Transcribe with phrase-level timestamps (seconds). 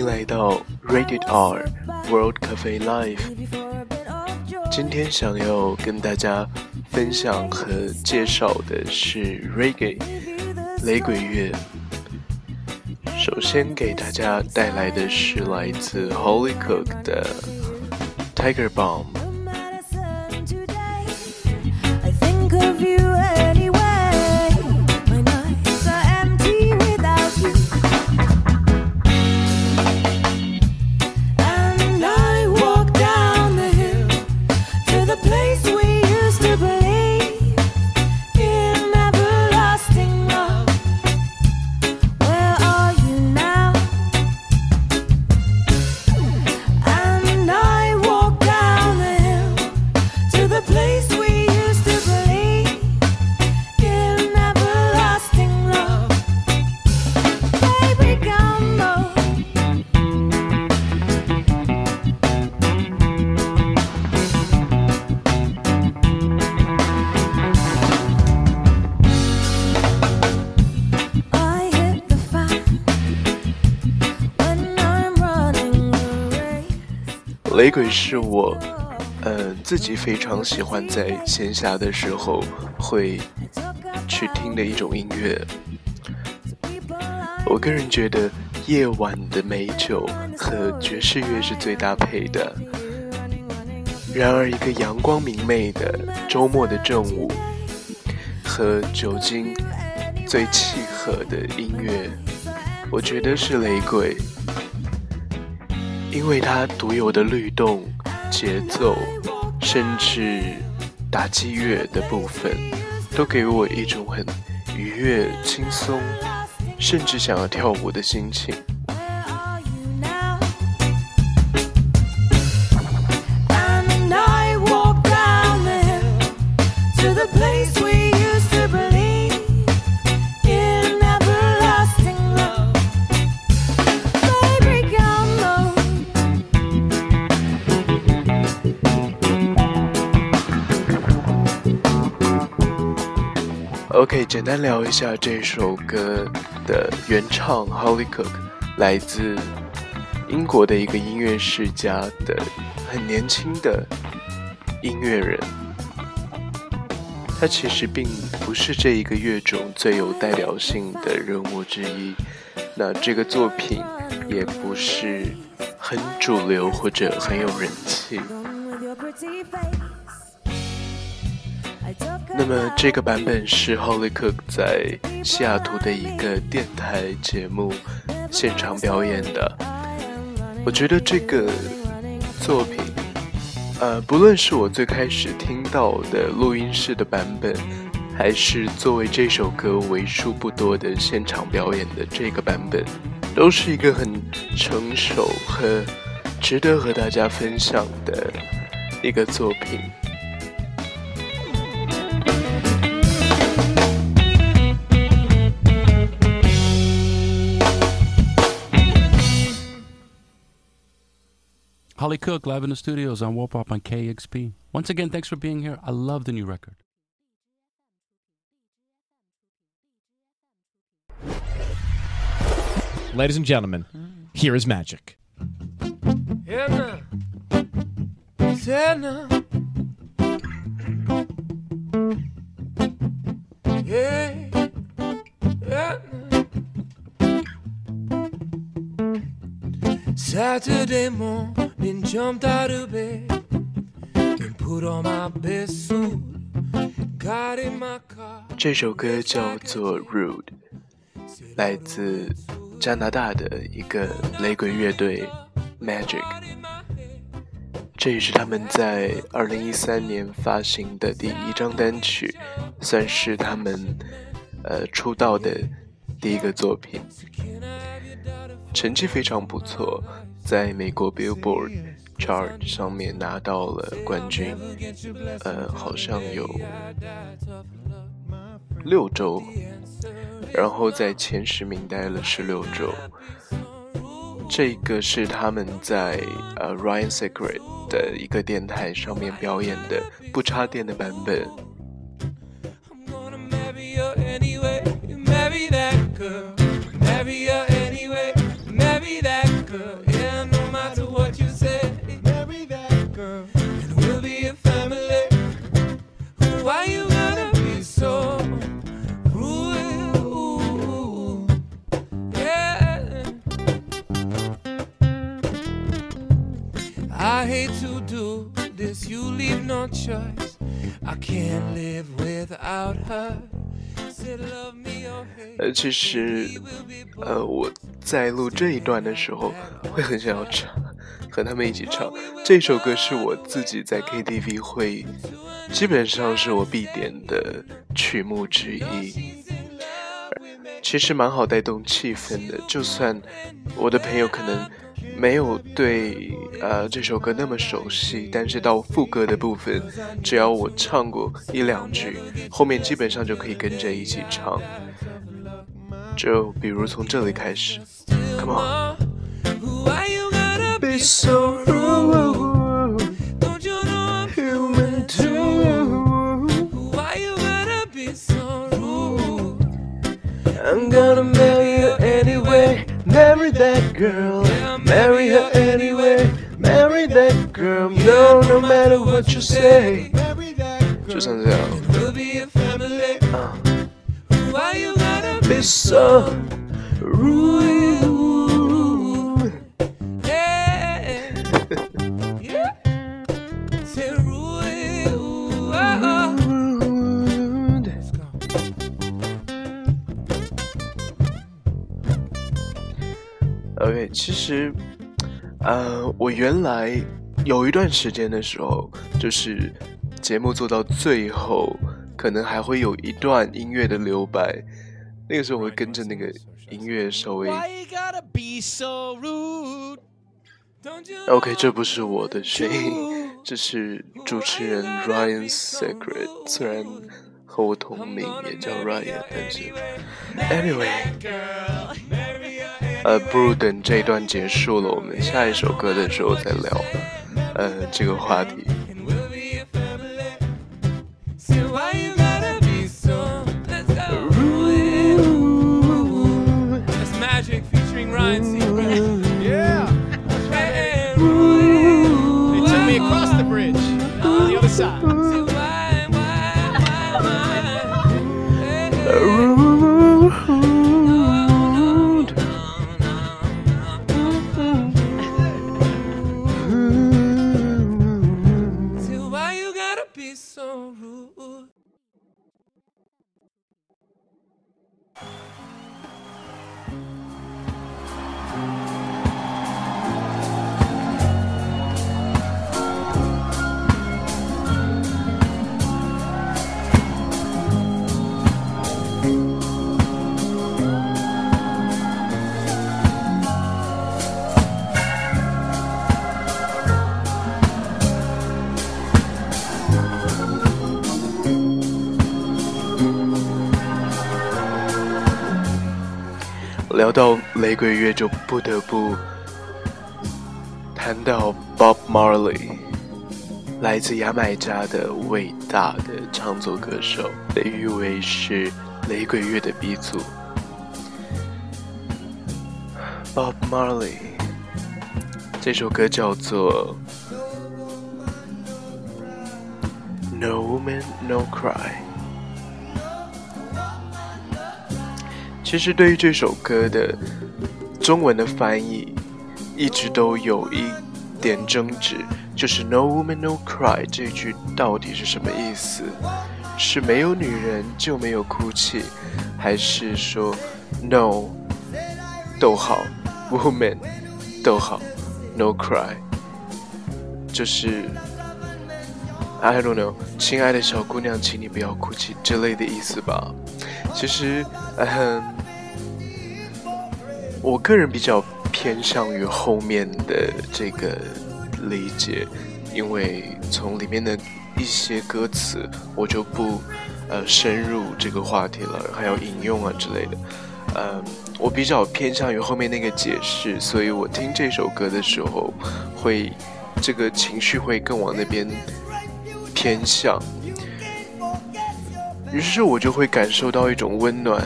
[0.00, 1.62] 欢迎来到 Rated R
[2.10, 3.20] World Cafe Live。
[4.70, 6.48] 今天想要跟大家
[6.90, 10.00] 分享和介绍的是 Reggae
[10.84, 11.52] 雷鬼乐。
[13.18, 17.26] 首先给大家带来的是来自 Holy Cook 的
[18.34, 19.19] Tiger Bomb。
[77.60, 78.56] 雷鬼是我，
[79.22, 82.42] 嗯，自己非常喜欢在闲暇的时候
[82.78, 83.20] 会
[84.08, 85.38] 去听的一种音乐。
[87.44, 88.30] 我个人觉得
[88.66, 92.50] 夜晚的美酒和爵士乐是最搭配的。
[94.14, 96.00] 然而，一个阳光明媚的
[96.30, 97.30] 周末的正午，
[98.42, 99.54] 和酒精
[100.26, 102.10] 最契合的音乐，
[102.90, 104.16] 我觉得是雷鬼。
[106.12, 107.84] 因为它独有的律动、
[108.30, 108.96] 节奏，
[109.60, 110.42] 甚至
[111.10, 112.56] 打击乐的部分，
[113.16, 114.26] 都给我一种很
[114.76, 116.00] 愉悦、轻松，
[116.78, 118.54] 甚至想要跳舞的心情。
[144.30, 146.24] 简单聊一下这首歌
[146.64, 148.30] 的原唱 Holly Cook，
[148.76, 149.36] 来自
[150.28, 152.40] 英国的一个音乐世家的
[152.88, 153.84] 很年轻的
[154.84, 155.36] 音乐人。
[157.40, 158.08] 他其实并
[158.46, 162.14] 不是这一个乐种最有代表性的人物之一，
[162.76, 163.82] 那这个作品
[164.28, 165.26] 也不是
[165.76, 168.20] 很主流或者很有人气。
[172.36, 177.72] 那么这个版本是 Holy Cook 在西雅图的一个电台节目
[178.30, 179.58] 现场表演的。
[180.64, 181.50] 我觉得这个
[182.40, 182.78] 作品，
[183.80, 187.54] 呃，不论是我最开始听到的录音室的版本，
[188.16, 192.84] 还是作为这首歌为数不多的现场表演的这个版本，
[193.34, 194.20] 都是一个很
[194.56, 195.82] 成熟和
[196.40, 198.32] 值得和大家分享的
[199.02, 199.80] 一个作品。
[212.00, 214.54] Holly Cook live in the studios on Warp Up on KXP.
[214.72, 215.78] Once again, thanks for being here.
[215.82, 216.76] I love the new record.
[223.12, 223.84] Ladies and gentlemen,
[224.32, 225.18] here is magic.
[240.16, 241.69] Saturday morning,
[242.10, 243.30] jumped out of bed
[244.14, 246.18] and put on my best suit.
[248.56, 250.42] 这首歌叫做《Rude》，
[251.56, 252.34] 来自
[252.80, 254.08] 加拿大的一个
[254.40, 255.24] 雷鬼乐队
[255.80, 256.24] Magic。
[257.96, 262.34] 这也是他们在二零一三年发行的第一张单曲，
[262.80, 263.96] 算是他们
[264.64, 265.56] 呃出道的
[266.20, 267.00] 第一个作品。
[268.74, 270.02] 成绩非常不错，
[270.50, 271.70] 在美国 Billboard
[272.18, 274.52] chart 上面拿到了冠军，
[275.44, 276.44] 呃，好像有
[278.84, 279.40] 六周，
[280.52, 282.92] 然后在前十名待了十六周。
[284.48, 286.20] 这个是他们在
[286.56, 290.02] 呃 Ryan Secret 的一个电台上面表演的
[290.32, 291.48] 不插电的版本。
[317.80, 320.56] To do this, you leave no choice.
[321.04, 323.32] I can't live without her.
[325.58, 326.60] 呃，其实，
[327.22, 329.54] 呃，我在录这一段的时候，
[329.92, 330.70] 会很想要唱，
[331.30, 332.12] 和他们一起唱。
[332.44, 335.06] 这首歌是我自己在 KTV 会，
[335.72, 339.42] 基本上是我必点的曲目之一。
[340.82, 343.20] 其实蛮好带动气氛的，就算
[343.76, 344.70] 我的朋友可能
[345.20, 346.32] 没有对
[346.62, 349.82] 呃这首歌那么熟悉，但是到副歌的部分，
[350.24, 352.16] 只要我唱过一两句，
[352.50, 354.58] 后面基本上就可以跟着一起唱。
[356.16, 357.78] 就比如从这里开始
[358.38, 358.96] ，Come on。
[359.84, 363.02] Why you gotta be so rude,
[363.40, 366.48] Don't you know I'm human too.
[366.92, 369.66] Why you gotta be so rude?
[370.64, 372.86] I'm gonna marry her anyway.
[373.04, 374.49] Marry that girl.
[374.90, 376.28] Marry her anyway.
[376.58, 377.90] Marry that girl.
[377.90, 380.10] No, no matter what you say.
[381.06, 381.86] Just on the.
[381.92, 383.18] We'll be a family.
[383.22, 383.52] Uh.
[384.50, 386.36] Why you gotta be so
[387.00, 387.79] rude?
[404.12, 404.72] 其实，
[405.60, 407.00] 呃，我原来
[407.44, 409.72] 有一段时间的时候，就是
[410.20, 411.76] 节目做到最后，
[412.16, 414.62] 可能还会有一段音乐的留白，
[415.28, 416.30] 那个时候我会跟着那个
[416.70, 417.50] 音乐稍微。
[421.28, 426.84] OK，这不是我的声音，这是主持人 Ryan Secret，虽然
[427.44, 429.70] 和我同名，也叫 Ryan，但是
[430.36, 430.88] Anyway，
[433.02, 436.84] 呃，不如等这一段结束了，我们下一首歌的时候再聊，
[437.54, 438.64] 呃，这个话题。
[507.10, 509.16] 聊到雷鬼乐，就不得不
[510.94, 512.70] 谈到 Bob Marley，
[513.80, 518.70] 来自牙买加的伟大的唱作歌手，被誉为是
[519.08, 520.20] 雷鬼乐的鼻祖。
[523.34, 524.12] Bob Marley
[525.60, 526.94] 这首歌叫做
[530.36, 531.72] 《No Woman No Cry》。
[535.70, 537.16] 其实对于这首歌的
[538.00, 539.14] 中文的翻译，
[539.76, 540.90] 一直都有一
[541.40, 542.16] 点争执，
[542.56, 546.02] 就是 “No woman no cry” 这句到底是什么意思？
[546.76, 549.04] 是没有女人就没有哭泣，
[549.56, 550.52] 还是说
[551.08, 551.44] “No”
[552.58, 552.98] 逗号
[553.52, 553.96] “woman”
[554.64, 555.00] 逗号
[555.56, 556.16] “no cry”？
[557.52, 558.10] 就是
[559.62, 563.54] I don't know，亲爱的小姑娘，请你不要哭泣之类的意思吧。
[564.14, 564.64] 其实，
[564.96, 565.42] 嗯，
[567.62, 571.16] 我个人比较偏向于后面的这个
[571.88, 572.46] 理解，
[572.94, 574.38] 因为从里面的
[574.76, 576.80] 一些歌词，我就不
[577.28, 580.36] 呃深入这个话题了，还有引用啊之类的。
[580.96, 581.24] 嗯，
[581.58, 585.72] 我比较偏向于后面那个解释，所以我听这首歌的时候，
[586.16, 586.52] 会
[587.00, 588.68] 这个情绪会更往那边
[589.74, 590.38] 偏向。
[592.52, 594.62] 于是我就会感受到一种温暖，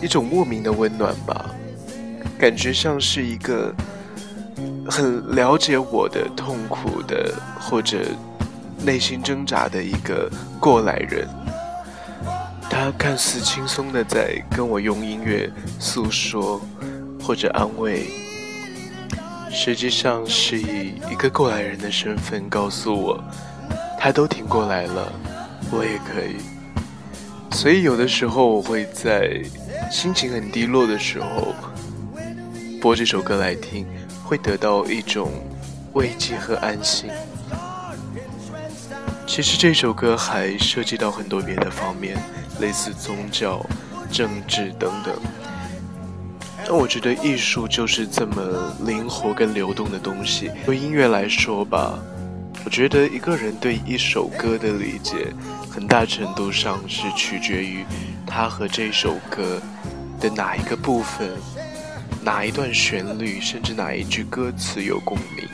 [0.00, 1.46] 一种莫名的温暖吧，
[2.38, 3.74] 感觉像是一个
[4.88, 7.98] 很了解我的痛苦的或者
[8.84, 11.28] 内心挣扎的一个过来人。
[12.70, 15.50] 他看似轻松的在跟我用音乐
[15.80, 16.60] 诉说
[17.20, 18.06] 或者安慰，
[19.50, 23.22] 实际上是以一个过来人的身份告诉我，
[23.98, 25.12] 他都挺过来了，
[25.72, 26.36] 我也可以。
[27.60, 29.38] 所以有的时候我会在
[29.90, 31.54] 心情很低落的时候
[32.80, 33.86] 播这首歌来听，
[34.24, 35.30] 会得到一种
[35.92, 37.10] 慰藉和安心。
[39.26, 42.16] 其实这首歌还涉及到很多别的方面。
[42.60, 43.62] 类似宗教、
[44.10, 45.14] 政治等等，
[46.64, 50.50] 但我觉得艺术就是这么灵活跟流动的东西。
[50.64, 51.98] 对音乐来说吧，
[52.64, 55.26] 我觉得一个人对一首歌的理解，
[55.70, 57.84] 很大程度上是取决于
[58.26, 59.60] 他和这首歌
[60.20, 61.30] 的哪一个部分、
[62.22, 65.48] 哪一段旋律，甚至哪一句歌词有共鸣。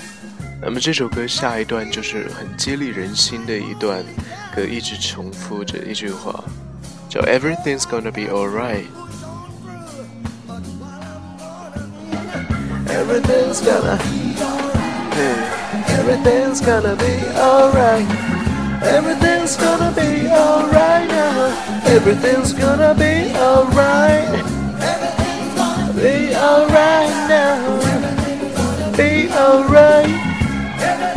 [0.61, 4.05] 那么这首歌下一段就是很激励人心的一段
[4.55, 6.45] 歌，一直重复着一句话。
[7.11, 8.87] So everything's gonna be alright.
[12.89, 13.99] Everything's gonna,
[15.13, 15.56] hey,
[15.99, 18.07] everything's gonna be alright.
[18.83, 21.83] Everything's gonna be alright now.
[21.87, 24.45] Everything's gonna be alright.
[25.97, 28.97] Be alright now.
[28.97, 31.16] Be alright.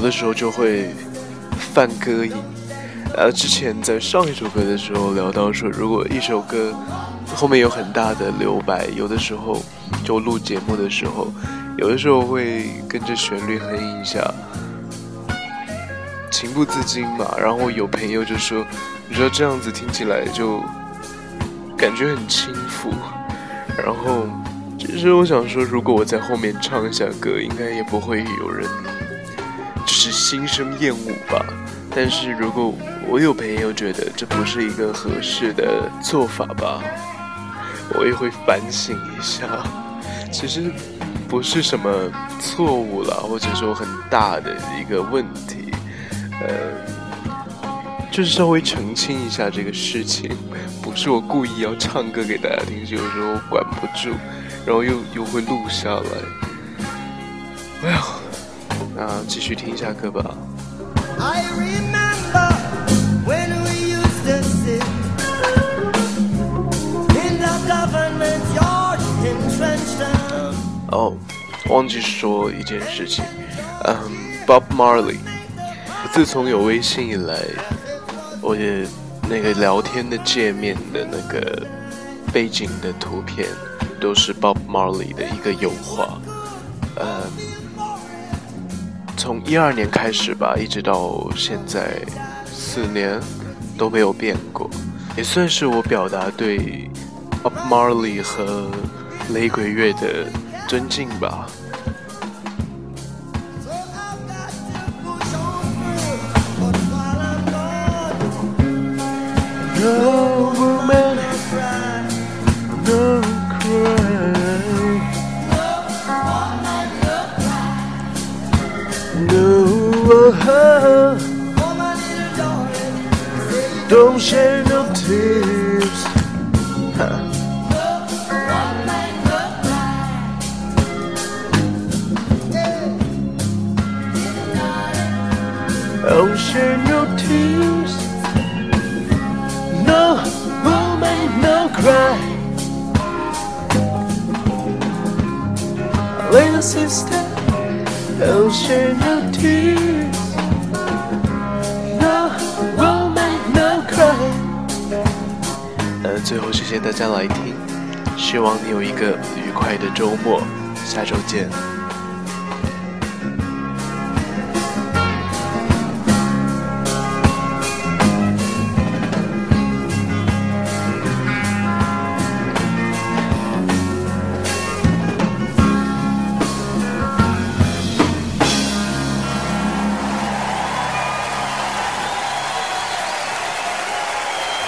[0.00, 0.94] 有的时候就会
[1.74, 2.32] 犯歌瘾。
[3.14, 6.74] 呃，之前在上一首歌的时候聊到说，如果一首歌
[7.34, 9.62] 后面有很大的留白，有的时候
[10.02, 11.30] 就录节目的时候，
[11.76, 14.32] 有的时候会跟着旋律哼一下。
[16.30, 18.64] 情不自禁嘛，然后有朋友就说
[19.06, 20.62] ：“你说这样子听起来就
[21.76, 22.88] 感觉很轻浮。”
[23.76, 24.26] 然后
[24.78, 28.66] 其实我想说，如果我在后面唱一下歌，应该也不会有人
[30.00, 31.44] 是心生厌恶吧。
[31.94, 32.74] 但是如果
[33.06, 36.82] 我有朋友觉得这不是一个合适的做法吧，
[37.94, 39.46] 我也会反省一下。
[40.32, 40.72] 其实
[41.28, 41.92] 不是什么
[42.40, 45.70] 错误了，或者说很大的一个问题。
[46.40, 46.48] 呃，
[48.10, 50.34] 就是稍微澄清一下这个事情，
[50.80, 54.14] 不是我故意要唱歌给大家听，是有时候管不住，
[54.64, 56.10] 然后又又会录下来。
[57.82, 58.02] 哎呀，
[59.00, 60.22] 那继续听一下歌吧。
[70.92, 71.16] 哦，
[71.70, 73.24] 忘记说一件事情，
[73.86, 73.96] 嗯
[74.46, 75.16] ，Bob Marley。
[76.12, 77.38] 自从有微信以来，
[78.42, 78.86] 我的
[79.30, 81.66] 那个聊天的界面的那个
[82.34, 83.48] 背景的图片
[83.98, 86.20] 都是 Bob Marley 的一个油画。
[86.96, 87.22] 嗯，
[89.22, 92.00] 从一二年开始吧，一直到现在
[92.50, 93.20] 四年
[93.76, 94.70] 都没有变过，
[95.14, 96.90] 也算是我表达对
[97.42, 98.70] Bob Marley 和
[99.34, 100.26] 雷鬼乐的
[100.66, 101.46] 尊敬吧。
[124.20, 126.04] Don't shed no tears.
[136.02, 137.96] Don't shed no tears.
[141.80, 142.18] cry.
[146.30, 147.22] Little sister,
[148.18, 150.16] don't shed no tears.
[152.02, 152.28] No
[152.76, 152.99] woman, no.
[156.02, 157.54] 呃，最后谢谢大家来听，
[158.16, 160.42] 希望你有一个愉快的周末，
[160.86, 161.48] 下周见。